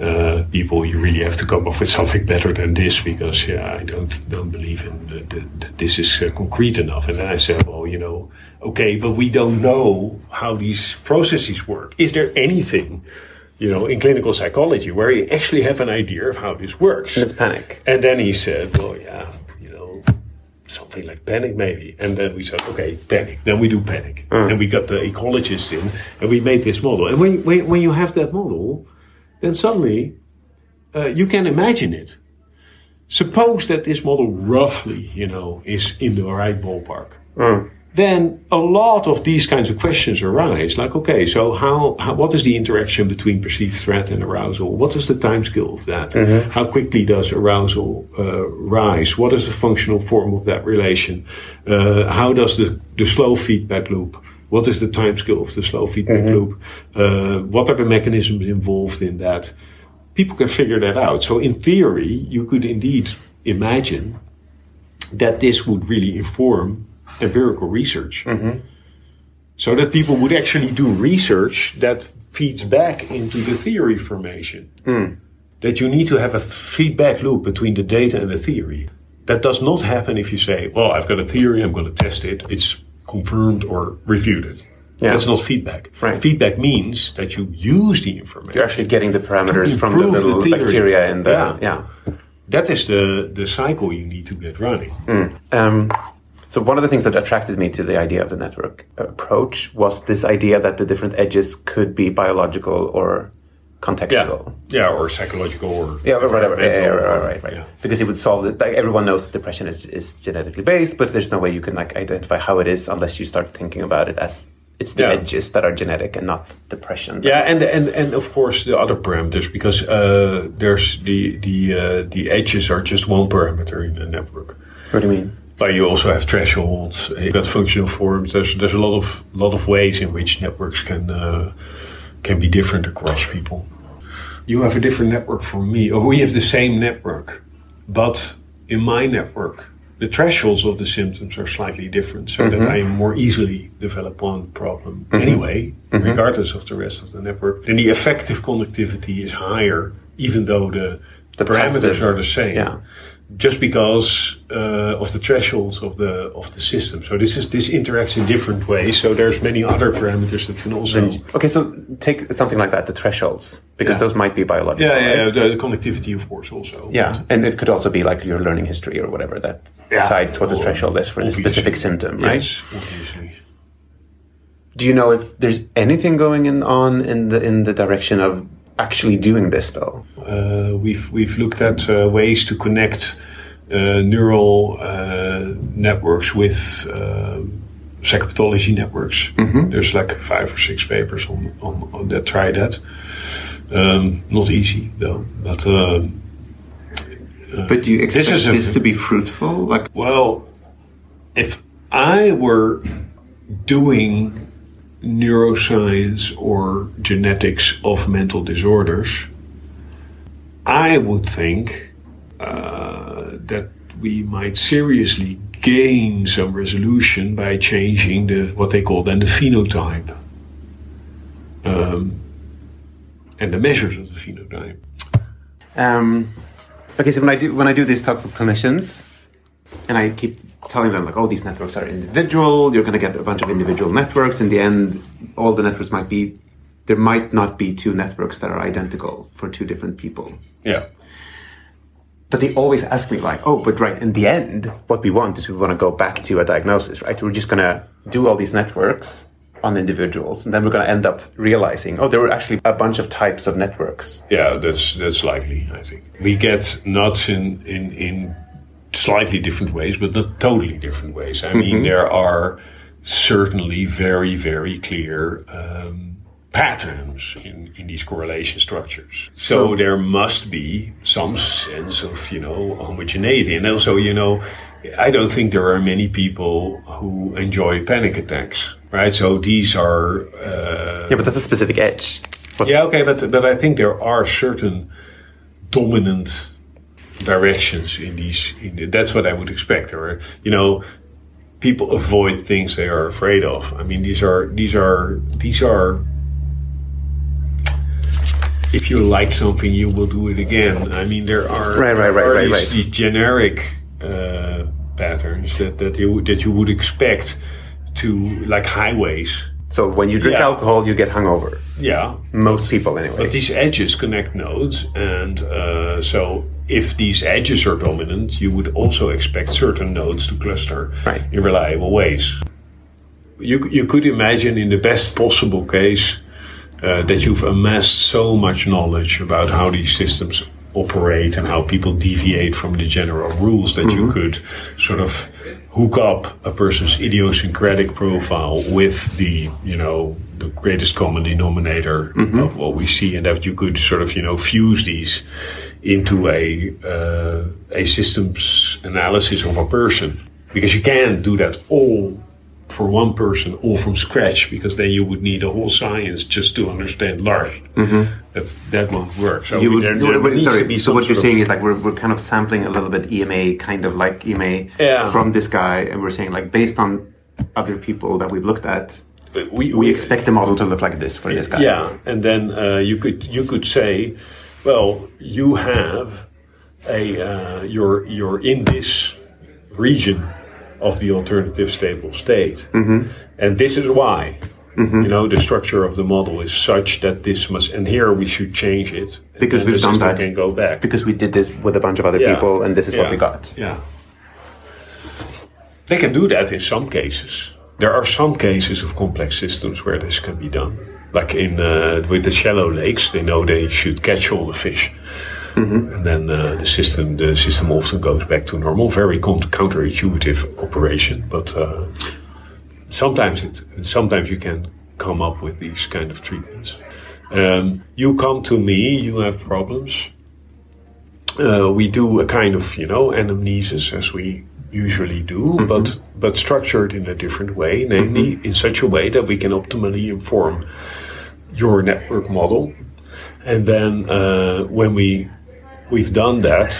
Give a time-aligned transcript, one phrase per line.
[0.00, 3.78] uh, people, you really have to come up with something better than this because, yeah,
[3.80, 7.26] I don't don't believe in the, the, that this is uh, concrete enough." And then
[7.26, 8.30] I said, "Well, you know,
[8.60, 11.94] okay, but we don't know how these processes work.
[11.98, 13.02] Is there anything?"
[13.58, 17.16] You know, in clinical psychology, where you actually have an idea of how this works.
[17.16, 17.80] it's panic.
[17.86, 20.02] And then he said, well, yeah, you know,
[20.68, 21.96] something like panic maybe.
[21.98, 23.38] And then we said, okay, panic.
[23.44, 24.26] Then we do panic.
[24.30, 27.06] And we got the ecologists in and we made this model.
[27.08, 28.86] And when, when, when you have that model,
[29.40, 30.14] then suddenly
[30.94, 32.16] uh, you can imagine it.
[33.08, 37.12] Suppose that this model roughly, you know, is in the right ballpark.
[37.94, 40.76] Then a lot of these kinds of questions arise.
[40.76, 44.76] Like, okay, so how, how what is the interaction between perceived threat and arousal?
[44.76, 46.14] What is the time scale of that?
[46.50, 49.16] How quickly does arousal uh, rise?
[49.16, 51.24] What is the functional form of that relation?
[51.66, 54.22] Uh, how does the, the slow feedback loop?
[54.48, 56.30] What is the time scale of the slow feedback mhm.
[56.30, 56.60] loop?
[56.94, 59.52] Eh, uh, what are the mechanisms involved in that?
[60.14, 61.22] People can figure that out.
[61.24, 63.10] So in theory, you could indeed
[63.44, 64.18] imagine
[65.12, 66.86] that this would really inform
[67.20, 68.24] empirical research.
[68.26, 68.60] Mhm.
[69.56, 72.02] So that people would actually do research that
[72.36, 74.68] feeds back into the theory formation.
[74.84, 75.06] Hmm.
[75.62, 78.88] That you need to have a feedback loop between the data and the theory.
[79.24, 82.02] That does not happen if you say, well, I've got a theory, I'm going to
[82.04, 84.62] test it, it's confirmed or refuted.
[84.98, 85.10] Yeah.
[85.10, 85.90] That's not feedback.
[86.00, 86.20] Right.
[86.20, 88.54] Feedback means that you use the information.
[88.54, 91.58] You're actually getting the parameters from the Improve the little bacteria in the Yeah.
[91.60, 92.12] yeah.
[92.48, 94.92] That is the, the cycle you need to get running.
[95.52, 95.90] Um,
[96.48, 99.74] so one of the things that attracted me to the idea of the network approach
[99.74, 103.30] was this idea that the different edges could be biological or
[103.86, 104.52] contextual.
[104.78, 106.54] Yeah, or psychological or Yeah, or whatever.
[106.58, 107.54] Yeah, yeah, right, right, right.
[107.58, 107.64] yeah.
[107.82, 108.54] Because it would solve it.
[108.64, 111.74] Like everyone knows that depression is, is genetically based, but there's no way you can
[111.74, 114.46] like identify how it is unless you start thinking about it as
[114.78, 115.12] it's the Yeah.
[115.20, 117.22] edges that are genetic and not depression.
[117.22, 122.02] Yeah, and and and of course the other parameters because uh, there's the the uh,
[122.14, 124.48] the edges are just one parameter in a network.
[124.92, 125.30] What do you mean?
[125.58, 127.08] But you also have thresholds.
[127.18, 128.32] You've got functional forms.
[128.32, 131.52] There's there's a lot of lot of ways in which networks can uh,
[132.22, 133.64] can be different across people.
[134.46, 137.42] You have a different network from me, or we have the same network.
[137.88, 138.34] but
[138.68, 142.68] in my network, the thresholds of the symptoms are slightly different, so that mm-hmm.
[142.68, 145.22] I more easily develop one problem mm-hmm.
[145.22, 146.04] anyway, mm-hmm.
[146.04, 147.64] regardless of the rest of the network.
[147.64, 151.00] Then the effective connectivity is higher, even though the,
[151.38, 152.56] The parameters passive- are the same.
[152.56, 152.78] yeah.
[153.36, 157.68] Just because uh, of the thresholds of the of the system, so this is this
[157.68, 159.00] interacts in different ways.
[159.00, 162.92] So there's many other parameters that can also Okay, so take something like that, the
[162.92, 163.98] thresholds, because Yeah.
[164.06, 164.86] those might be biological.
[164.86, 165.16] Yeah, yeah, right?
[165.26, 166.88] yeah, the, the connectivity, of course, also.
[166.92, 169.60] Yeah, and it could also be like your learning history or whatever that
[169.90, 170.02] Yeah.
[170.02, 172.34] decides what the threshold is for the specific symptom, right?
[172.34, 173.32] Yes, obviously.
[174.76, 178.46] Do you know if there's anything going in, on in the in the direction of
[178.78, 180.04] actually doing this though?
[180.18, 183.16] Uh, we've we've looked at uh, ways to connect
[183.70, 187.40] uh, neural uh, networks with uh,
[188.02, 189.30] psychopathology networks.
[189.70, 192.78] There's like five or six papers on, on, on that try that.
[193.72, 195.66] Um, not easy though, but.
[195.66, 196.22] Um,
[197.68, 199.66] But do you expect is this, a- to be fruitful?
[199.72, 200.44] Like, Well,
[201.34, 202.82] if I were
[203.66, 204.32] doing
[205.02, 209.24] neuroscience or genetics of mental disorders,
[210.64, 211.92] I would think
[212.40, 213.68] uh, that
[214.00, 220.16] we might seriously gain some resolution by changing the what they call then the phenotype
[221.64, 222.18] um,
[223.40, 224.78] and the measures of the phenotype.
[225.76, 226.32] Um,
[226.98, 229.05] okay, so when I do when I do these talk with clinicians,
[229.88, 232.74] and I keep telling them like, oh, these networks are individual.
[232.74, 234.40] You're going to get a bunch of individual networks.
[234.40, 235.02] In the end,
[235.36, 236.38] all the networks might be
[236.86, 240.32] there might not be two networks that are identical for two different people.
[240.64, 240.86] Yeah.
[242.30, 245.38] But they always ask me like, oh, but right in the end, what we want
[245.38, 247.20] is we want to go back to a diagnosis, right?
[247.20, 249.26] We're just going to do all these networks
[249.62, 252.72] on individuals, and then we're going to end up realizing, oh, there were actually a
[252.72, 254.22] bunch of types of networks.
[254.30, 255.68] Yeah, that's that's likely.
[255.72, 258.36] I think we get nuts in in in
[258.96, 261.42] slightly different ways, but not totally different ways.
[261.44, 262.58] I mean, there are
[263.02, 266.16] certainly very very clear um,
[266.52, 269.28] patterns in in these correlation structures.
[269.32, 274.42] So, there must be some sense of you know homogeneity, and also you know.
[274.98, 279.12] I don't think there are many people who enjoy panic attacks, right?
[279.12, 282.20] So these are uh, Yeah, but that's a specific edge.
[282.56, 284.88] What- yeah, okay, but but I think there are certain
[285.70, 286.48] dominant
[287.26, 288.54] directions in these.
[288.62, 289.92] In the, that's what I would expect.
[289.92, 290.82] Or you know,
[291.60, 293.72] people avoid things they are afraid of.
[293.74, 296.04] I mean, these are these are these are.
[298.72, 300.92] If you like something, you will do it again.
[300.92, 302.68] I mean, there are Right, right, right, right, these, right.
[302.68, 303.62] these generic
[304.00, 307.38] uh, patterns that that you that you would expect
[307.96, 308.10] to
[308.46, 309.42] like highways.
[309.68, 310.44] So when you drink Yeah.
[310.46, 311.58] alcohol, you get hungover.
[311.78, 313.16] Yeah, Most people, anyway.
[313.18, 318.68] But these edges connect nodes, and uh, so if these edges are dominant, you would
[318.74, 321.22] also expect certain nodes to cluster Right.
[321.32, 322.32] in reliable ways.
[323.38, 326.16] You, you could imagine, in the best possible case,
[326.82, 330.44] uh, that you've amassed so much knowledge about how these systems
[330.76, 334.40] operate and how people deviate from the general rules that you could
[334.78, 335.10] sort of
[335.70, 342.12] hook up a person's idiosyncratic profile with the you know the greatest common denominator
[342.44, 345.22] of what we see and that you could sort of you know fuse these
[345.82, 350.20] into a uh, a systems analysis of a person.
[350.52, 352.18] Because you can't do that all
[352.68, 356.56] for one person all from scratch because then you would need a whole science just
[356.56, 357.62] to understand large.
[358.32, 359.46] That's that won't work.
[359.46, 359.62] So Mm-hmm.
[359.62, 360.76] you would, there- there wait, wait, needs to sorry.
[360.78, 362.88] So what you're sort of- saying is like we're, we're kind of sampling a little
[362.90, 365.10] bit EMA, kind of like EMA Yeah.
[365.10, 367.14] from this guy, and we're saying like based on
[367.54, 369.00] other people that we've looked at,
[369.52, 371.60] we, we expect the model to look like this for this guy.
[371.62, 374.16] Yeah, and then uh, you could you could say,
[374.64, 376.26] well, you have
[376.88, 379.14] a uh, you're you're in this
[379.70, 380.26] region
[380.88, 383.00] of the alternative stable state, Mm-hmm.
[383.42, 384.38] and this is why.
[384.78, 388.26] You know the structure of the model is such that this must, and here we
[388.26, 390.18] should change it Because we've done that.
[390.18, 392.34] Can go back Because we did this with a bunch of other Yeah.
[392.34, 393.54] people, and this is what we got.
[393.56, 393.76] Yeah.
[395.86, 397.32] They can do that in some cases.
[397.78, 400.76] There are some cases of complex systems where this can be done.
[401.12, 404.90] Like in uh, with the shallow lakes, they know they should catch all the fish,
[405.56, 408.90] and then uh, the system the system often goes back to normal.
[408.90, 411.86] Very con- counterintuitive operation, but uh,
[412.90, 416.76] sometimes it sometimes you can come up with these kind of treatments.
[417.30, 419.96] Um, you come to me, you have problems.
[421.38, 426.36] Uh, we do a kind of you know anamnesis as we usually do, but but
[426.36, 430.66] structured in a different way, namely in such a way that we can optimally inform
[431.54, 432.74] your network model,
[433.44, 435.30] and then uh, when we
[435.90, 436.74] we've done that,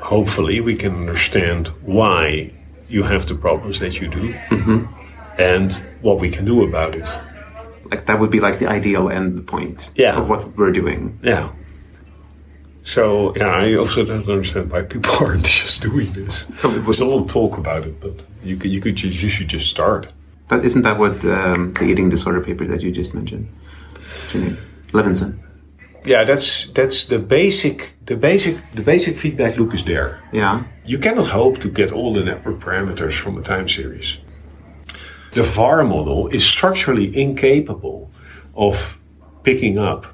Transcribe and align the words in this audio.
hopefully 0.00 0.60
we 0.60 0.74
can 0.76 0.94
understand 0.94 1.68
why 1.82 2.50
you 2.88 3.02
have 3.02 3.26
the 3.26 3.34
problems 3.34 3.80
that 3.80 4.00
you 4.00 4.08
do 4.08 4.34
and 5.38 5.72
what 6.02 6.18
we 6.20 6.30
can 6.30 6.44
do 6.44 6.62
about 6.64 6.94
it. 6.94 7.12
Like 7.90 8.06
that 8.06 8.18
would 8.18 8.30
be 8.30 8.40
like 8.40 8.58
the 8.58 8.66
ideal 8.66 9.08
end 9.10 9.46
point 9.46 9.90
Yeah. 9.94 10.16
of 10.18 10.28
what 10.28 10.56
we're 10.56 10.72
doing. 10.72 11.18
Yeah. 11.22 11.52
So 12.84 13.34
yeah, 13.36 13.48
I 13.48 13.74
also 13.74 14.04
don't 14.04 14.28
understand 14.28 14.70
why 14.70 14.82
people 14.82 15.12
aren't 15.20 15.44
just 15.44 15.82
doing 15.82 16.10
this. 16.12 16.46
There's 16.62 17.00
all 17.00 17.26
talk 17.26 17.58
about 17.58 17.84
it, 17.84 18.00
but 18.00 18.24
you 18.42 18.56
could 18.56 18.70
you 18.70 18.80
could 18.80 18.96
just, 18.96 19.22
you 19.22 19.28
should 19.28 19.48
just 19.48 19.68
start. 19.68 20.08
But 20.48 20.64
isn't 20.64 20.82
that 20.82 20.98
what 20.98 21.22
um, 21.26 21.74
the 21.74 21.84
eating 21.84 22.08
disorder 22.08 22.40
paper 22.40 22.66
that 22.66 22.80
you 22.82 22.90
just 22.90 23.12
mentioned? 23.12 23.46
What's 23.92 24.34
your 24.34 24.44
name? 24.44 24.56
Levinson. 24.92 25.38
Yeah, 26.04 26.24
that's 26.24 26.68
that's 26.68 27.06
the 27.06 27.18
basic 27.18 27.94
the 28.06 28.16
basic 28.16 28.56
the 28.74 28.82
basic 28.82 29.16
feedback 29.16 29.56
loop 29.56 29.74
is 29.74 29.84
there. 29.84 30.22
Yeah. 30.32 30.64
You 30.84 30.98
cannot 30.98 31.28
hope 31.28 31.58
to 31.58 31.68
get 31.68 31.92
all 31.92 32.12
the 32.14 32.24
network 32.24 32.60
parameters 32.60 33.14
from 33.14 33.36
a 33.36 33.42
time 33.42 33.68
series. 33.68 34.18
The 35.32 35.42
VAR 35.42 35.84
model 35.84 36.28
is 36.28 36.44
structurally 36.44 37.16
incapable 37.20 38.10
of 38.54 38.98
picking 39.42 39.78
up 39.78 40.06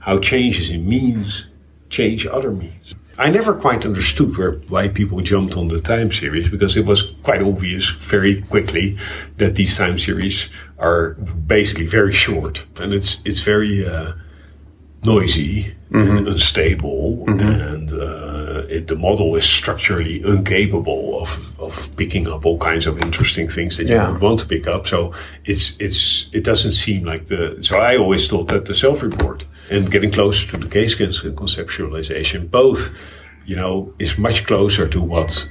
how 0.00 0.18
changes 0.18 0.70
in 0.70 0.88
means 0.88 1.46
change 1.88 2.26
other 2.26 2.50
means. 2.50 2.94
I 3.18 3.30
never 3.30 3.52
quite 3.54 3.84
understood 3.84 4.36
where, 4.38 4.52
why 4.68 4.88
people 4.88 5.20
jumped 5.20 5.56
on 5.56 5.68
the 5.68 5.80
time 5.80 6.12
series 6.12 6.48
because 6.48 6.76
it 6.76 6.86
was 6.86 7.14
quite 7.24 7.42
obvious 7.42 7.88
very 7.88 8.42
quickly 8.42 8.96
that 9.38 9.56
these 9.56 9.76
time 9.76 9.98
series 9.98 10.48
are 10.78 11.14
basically 11.46 11.86
very 11.86 12.12
short 12.12 12.64
and 12.78 12.92
it's 12.92 13.20
it's 13.24 13.40
very 13.40 13.84
uh, 13.84 14.12
noisy 15.04 15.74
and 15.90 16.28
unstable, 16.28 17.24
and 17.28 17.92
uh, 17.92 18.64
it, 18.68 18.88
the 18.88 18.96
model 18.96 19.36
is 19.36 19.44
structurally 19.44 20.22
incapable 20.22 21.22
of, 21.22 21.60
of 21.60 21.96
picking 21.96 22.28
up 22.28 22.44
all 22.44 22.58
kinds 22.58 22.86
of 22.86 22.98
interesting 22.98 23.48
things 23.48 23.76
that 23.76 23.88
you 23.88 24.12
would 24.12 24.20
want 24.20 24.40
to 24.40 24.46
pick 24.46 24.66
up. 24.66 24.86
So 24.86 25.14
it's 25.44 25.76
it's 25.80 26.28
it 26.32 26.44
doesn't 26.44 26.72
seem 26.72 27.04
like 27.04 27.26
the. 27.26 27.56
So 27.60 27.78
I 27.78 27.96
always 27.96 28.28
thought 28.28 28.48
that 28.48 28.66
the 28.66 28.74
self-report 28.74 29.46
and 29.70 29.90
getting 29.90 30.10
closer 30.10 30.46
to 30.50 30.56
the 30.58 30.68
case 30.68 30.94
conceptualization, 30.94 32.50
both, 32.50 32.96
you 33.46 33.56
know, 33.56 33.94
is 33.98 34.18
much 34.18 34.46
closer 34.46 34.88
to 34.88 35.00
what 35.00 35.48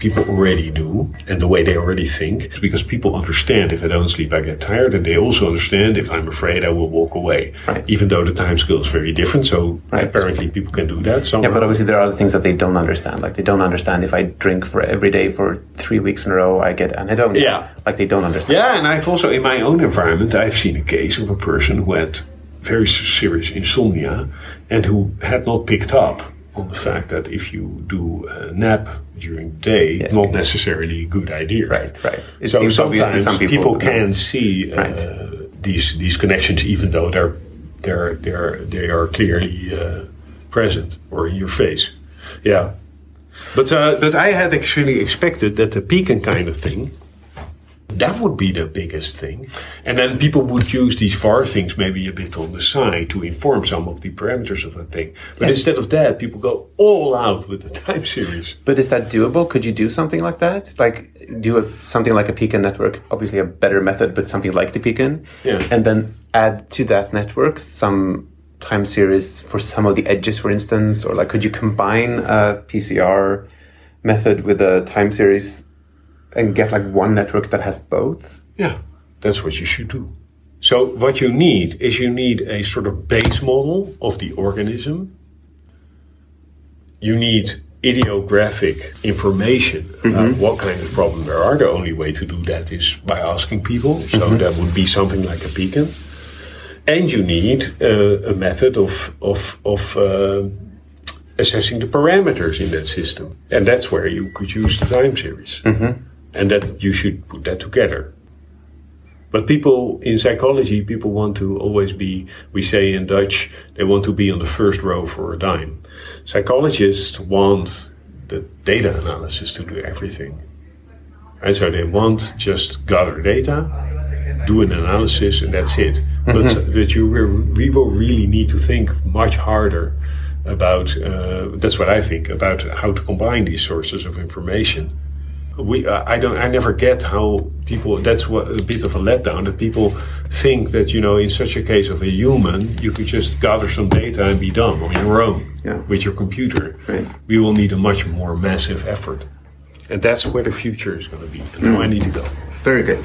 people 0.00 0.24
already 0.24 0.70
do 0.70 1.12
and 1.28 1.40
the 1.40 1.46
way 1.46 1.62
they 1.62 1.76
already 1.76 2.08
think 2.08 2.58
because 2.60 2.82
people 2.82 3.14
understand 3.14 3.72
if 3.72 3.84
I 3.84 3.88
don't 3.88 4.08
sleep 4.08 4.32
I 4.32 4.40
get 4.40 4.58
tired 4.60 4.94
and 4.94 5.04
they 5.04 5.16
also 5.16 5.46
understand 5.46 5.96
if 5.98 6.10
I'm 6.10 6.26
afraid 6.26 6.64
I 6.64 6.70
will 6.70 6.88
walk 6.88 7.14
away 7.14 7.52
Right. 7.68 7.84
even 7.94 8.08
though 8.08 8.24
the 8.24 8.32
time 8.34 8.56
scale 8.58 8.80
is 8.80 8.88
very 8.88 9.12
different 9.12 9.44
so 9.46 9.80
Right. 9.92 10.04
apparently 10.04 10.48
people 10.48 10.72
can 10.72 10.86
do 10.88 10.98
that 11.02 11.26
so 11.26 11.42
Yeah, 11.42 11.50
but 11.50 11.62
obviously 11.62 11.84
there 11.84 11.98
are 12.00 12.06
other 12.08 12.16
things 12.16 12.32
that 12.32 12.42
they 12.42 12.52
don't 12.62 12.76
understand. 12.76 13.20
Like 13.20 13.34
they 13.38 13.42
don't 13.50 13.60
understand 13.60 14.02
if 14.02 14.12
I 14.14 14.22
drink 14.44 14.64
for 14.66 14.80
every 14.82 15.10
day 15.10 15.26
for 15.30 15.46
three 15.74 16.00
weeks 16.00 16.24
in 16.24 16.32
a 16.32 16.34
row, 16.34 16.60
I 16.60 16.72
get 16.72 16.90
anhedonia. 16.96 17.40
Yeah. 17.42 17.68
Like 17.86 17.96
they 17.98 18.06
don't 18.06 18.24
understand. 18.24 18.56
yeah 18.58 18.78
and 18.78 18.86
I've 18.88 19.06
also 19.12 19.30
in 19.30 19.42
my 19.42 19.60
own 19.60 19.78
environment 19.90 20.34
I've 20.34 20.56
seen 20.64 20.76
a 20.76 20.82
case 20.96 21.18
of 21.22 21.28
a 21.30 21.36
person 21.36 21.74
who 21.84 21.92
had 21.92 22.20
very 22.62 22.86
serious 22.86 23.50
insomnia 23.50 24.28
and 24.68 24.84
who 24.86 25.10
had 25.22 25.46
not 25.46 25.66
picked 25.66 25.92
up 25.94 26.22
on 26.60 26.68
the 26.68 26.74
fact 26.88 27.08
that 27.08 27.28
if 27.28 27.52
you 27.52 27.64
do 27.86 28.26
a 28.28 28.52
nap 28.52 28.88
during 29.18 29.50
the 29.50 29.60
day 29.72 29.88
Yeah. 29.94 30.08
not 30.20 30.30
necessarily 30.32 30.98
a 31.02 31.06
good 31.16 31.30
idea 31.42 31.66
Right, 31.66 31.94
right. 32.04 32.20
It 32.40 32.48
so 32.50 32.58
seems 32.60 32.78
obvious 32.78 33.06
to 33.08 33.18
sometimes 33.18 33.24
some 33.24 33.38
people, 33.38 33.56
people 33.56 33.76
can 33.78 34.12
see 34.12 34.72
uh, 34.72 34.76
Right. 34.76 35.62
these 35.62 35.86
these 35.98 36.16
connections, 36.16 36.64
even 36.64 36.90
though 36.90 37.10
they're 37.10 37.34
they're 37.84 38.14
they're 38.24 38.56
they 38.74 38.86
are 38.96 39.06
clearly 39.08 39.56
uh, 39.80 40.04
present 40.50 40.98
or 41.10 41.28
in 41.28 41.34
your 41.36 41.48
face. 41.62 41.84
Yeah, 42.44 42.64
but 43.56 43.72
uh, 43.72 43.96
but 44.00 44.14
I 44.14 44.32
had 44.32 44.52
actually 44.54 45.00
expected 45.00 45.56
that 45.56 45.70
the 45.72 45.80
PECAN 45.82 46.20
kind 46.22 46.48
of 46.48 46.56
thing. 46.56 46.90
That 47.98 48.20
would 48.20 48.36
be 48.36 48.52
the 48.52 48.66
biggest 48.66 49.16
thing. 49.16 49.50
And 49.84 49.98
then 49.98 50.18
people 50.18 50.42
would 50.42 50.72
use 50.72 50.96
these 50.96 51.14
VAR 51.14 51.44
things 51.46 51.76
maybe 51.76 52.06
a 52.08 52.12
bit 52.12 52.36
on 52.38 52.52
the 52.52 52.62
side 52.62 53.10
to 53.10 53.22
inform 53.22 53.66
some 53.66 53.88
of 53.88 54.00
the 54.00 54.10
parameters 54.10 54.64
of 54.64 54.74
that 54.74 54.90
thing. 54.90 55.14
But 55.38 55.50
instead 55.50 55.76
of 55.76 55.90
that, 55.90 56.18
people 56.18 56.40
go 56.40 56.68
all 56.76 57.14
out 57.14 57.48
with 57.48 57.62
the 57.62 57.70
time 57.86 58.04
series. 58.04 58.54
But 58.64 58.78
is 58.78 58.88
that 58.88 59.08
doable? 59.10 59.48
Could 59.48 59.64
you 59.64 59.72
do 59.72 59.90
something 59.90 60.20
like 60.22 60.38
that? 60.38 60.78
Like 60.78 61.40
do 61.40 61.58
a, 61.58 61.70
something 61.82 62.14
like 62.14 62.28
a 62.28 62.32
PECAN 62.32 62.60
network, 62.60 63.00
obviously 63.10 63.38
a 63.38 63.44
better 63.44 63.80
method, 63.80 64.14
but 64.14 64.28
something 64.28 64.52
like 64.52 64.72
the 64.72 64.80
PECAN, 64.80 65.24
Yeah. 65.44 65.66
and 65.70 65.84
then 65.84 66.14
add 66.34 66.70
to 66.70 66.84
that 66.86 67.12
network 67.12 67.58
some 67.58 68.28
time 68.60 68.84
series 68.84 69.40
for 69.40 69.58
some 69.58 69.86
of 69.86 69.96
the 69.96 70.06
edges, 70.06 70.38
for 70.38 70.50
instance, 70.50 71.04
or 71.04 71.14
like 71.14 71.28
could 71.28 71.42
you 71.42 71.50
combine 71.50 72.18
a 72.20 72.62
PCR 72.68 73.48
method 74.02 74.44
with 74.44 74.60
a 74.60 74.82
time 74.86 75.10
series 75.12 75.64
and 76.34 76.54
get 76.54 76.72
like 76.72 76.86
one 76.90 77.14
network 77.14 77.50
that 77.50 77.60
has 77.62 77.78
both? 77.78 78.40
Yeah, 78.56 78.78
that's 79.20 79.42
what 79.44 79.58
you 79.58 79.66
should 79.66 79.88
do. 79.88 80.12
So 80.60 80.84
what 80.84 81.20
you 81.20 81.32
need 81.32 81.80
is 81.80 81.98
you 81.98 82.10
need 82.10 82.42
a 82.42 82.62
sort 82.62 82.86
of 82.86 83.08
base 83.08 83.40
model 83.40 83.96
of 84.00 84.18
the 84.18 84.32
organism. 84.32 85.16
You 87.00 87.16
need 87.16 87.62
idiographic 87.82 89.02
information 89.02 89.88
about 90.04 90.36
what 90.36 90.58
kind 90.58 90.78
of 90.78 90.92
problem 90.92 91.24
there 91.24 91.38
are. 91.38 91.56
The 91.56 91.70
only 91.70 91.94
way 91.94 92.12
to 92.12 92.26
do 92.26 92.42
that 92.42 92.72
is 92.72 92.94
by 93.06 93.20
asking 93.20 93.64
people. 93.64 94.00
So 94.00 94.28
that 94.36 94.54
would 94.58 94.74
be 94.74 94.84
something 94.84 95.22
like 95.24 95.38
a 95.38 95.48
PECAN. 95.48 95.88
And 96.86 97.10
you 97.10 97.22
need 97.22 97.74
uh, 97.80 98.30
a 98.30 98.34
method 98.34 98.76
of 98.76 99.14
of 99.22 99.58
of 99.64 99.96
uh, 99.96 100.48
assessing 101.38 101.80
the 101.80 101.86
parameters 101.86 102.60
in 102.60 102.70
that 102.70 102.86
system, 102.86 103.36
and 103.50 103.66
that's 103.66 103.90
where 103.90 104.06
you 104.06 104.30
could 104.34 104.54
use 104.54 104.78
the 104.80 104.86
time 104.86 105.16
series, 105.16 105.62
and 106.34 106.50
that 106.50 106.82
you 106.82 106.92
should 106.92 107.26
put 107.28 107.44
that 107.44 107.60
together. 107.60 108.12
But 109.30 109.46
people 109.46 110.00
in 110.02 110.18
psychology, 110.18 110.82
people 110.82 111.12
want 111.12 111.36
to 111.36 111.58
always 111.58 111.92
be, 111.92 112.26
we 112.52 112.62
say 112.62 112.92
in 112.92 113.06
Dutch, 113.06 113.50
they 113.74 113.84
want 113.84 114.04
to 114.06 114.12
be 114.12 114.30
on 114.30 114.40
the 114.40 114.46
first 114.46 114.82
row 114.82 115.06
for 115.06 115.32
a 115.32 115.38
dime. 115.38 115.82
Psychologists 116.24 117.20
want 117.20 117.90
the 118.26 118.40
data 118.64 118.98
analysis 119.00 119.52
to 119.52 119.64
do 119.64 119.76
everything. 119.80 120.40
And 121.42 121.54
so 121.54 121.70
they 121.70 121.84
want 121.84 122.34
just 122.36 122.84
gather 122.86 123.22
data, 123.22 123.70
do 124.46 124.62
an 124.62 124.72
analysis, 124.72 125.42
and 125.42 125.54
that's 125.54 125.78
it. 125.78 126.02
But, 126.26 126.66
but 126.72 126.94
you 126.94 127.06
re- 127.06 127.54
we 127.54 127.70
will 127.70 127.90
really 127.90 128.26
need 128.26 128.48
to 128.50 128.58
think 128.58 128.90
much 129.04 129.36
harder 129.36 129.94
about, 130.44 130.96
uh, 130.96 131.50
that's 131.54 131.78
what 131.78 131.88
I 131.88 132.02
think, 132.02 132.28
about 132.28 132.62
how 132.62 132.92
to 132.92 133.02
combine 133.02 133.44
these 133.44 133.62
sources 133.64 134.04
of 134.04 134.18
information 134.18 134.96
we 135.58 135.86
uh, 135.86 136.02
I 136.06 136.18
don't 136.18 136.36
I 136.38 136.48
never 136.48 136.72
get 136.72 137.02
how 137.02 137.50
people 137.66 137.98
that's 137.98 138.28
what 138.28 138.48
a 138.48 138.62
bit 138.62 138.82
of 138.84 138.94
a 138.94 138.98
letdown 138.98 139.44
that 139.44 139.58
people 139.58 139.90
think 140.42 140.70
that 140.70 140.92
you 140.94 141.00
know 141.00 141.16
in 141.18 141.28
such 141.30 141.56
a 141.56 141.62
case 141.62 141.88
of 141.88 142.02
a 142.02 142.08
human 142.10 142.76
you 142.78 142.92
could 142.92 143.06
just 143.06 143.40
gather 143.40 143.68
some 143.68 143.88
data 143.88 144.24
and 144.24 144.40
be 144.40 144.50
done 144.50 144.82
on 144.82 144.92
your 144.92 145.22
own 145.22 145.44
Yeah. 145.64 145.78
with 145.88 146.04
your 146.04 146.14
computer 146.14 146.76
Right. 146.88 147.06
we 147.26 147.38
will 147.38 147.52
need 147.52 147.72
a 147.72 147.76
much 147.76 148.06
more 148.06 148.36
massive 148.36 148.86
effort 148.88 149.24
and 149.90 150.00
that's 150.00 150.24
where 150.24 150.44
the 150.44 150.52
future 150.52 150.98
is 150.98 151.08
going 151.08 151.22
to 151.22 151.28
be 151.28 151.42
and 151.54 151.62
now 151.62 151.82
I 151.82 151.86
need 151.88 152.02
to 152.04 152.10
go 152.10 152.24
Very 152.64 152.82
good. 152.82 153.04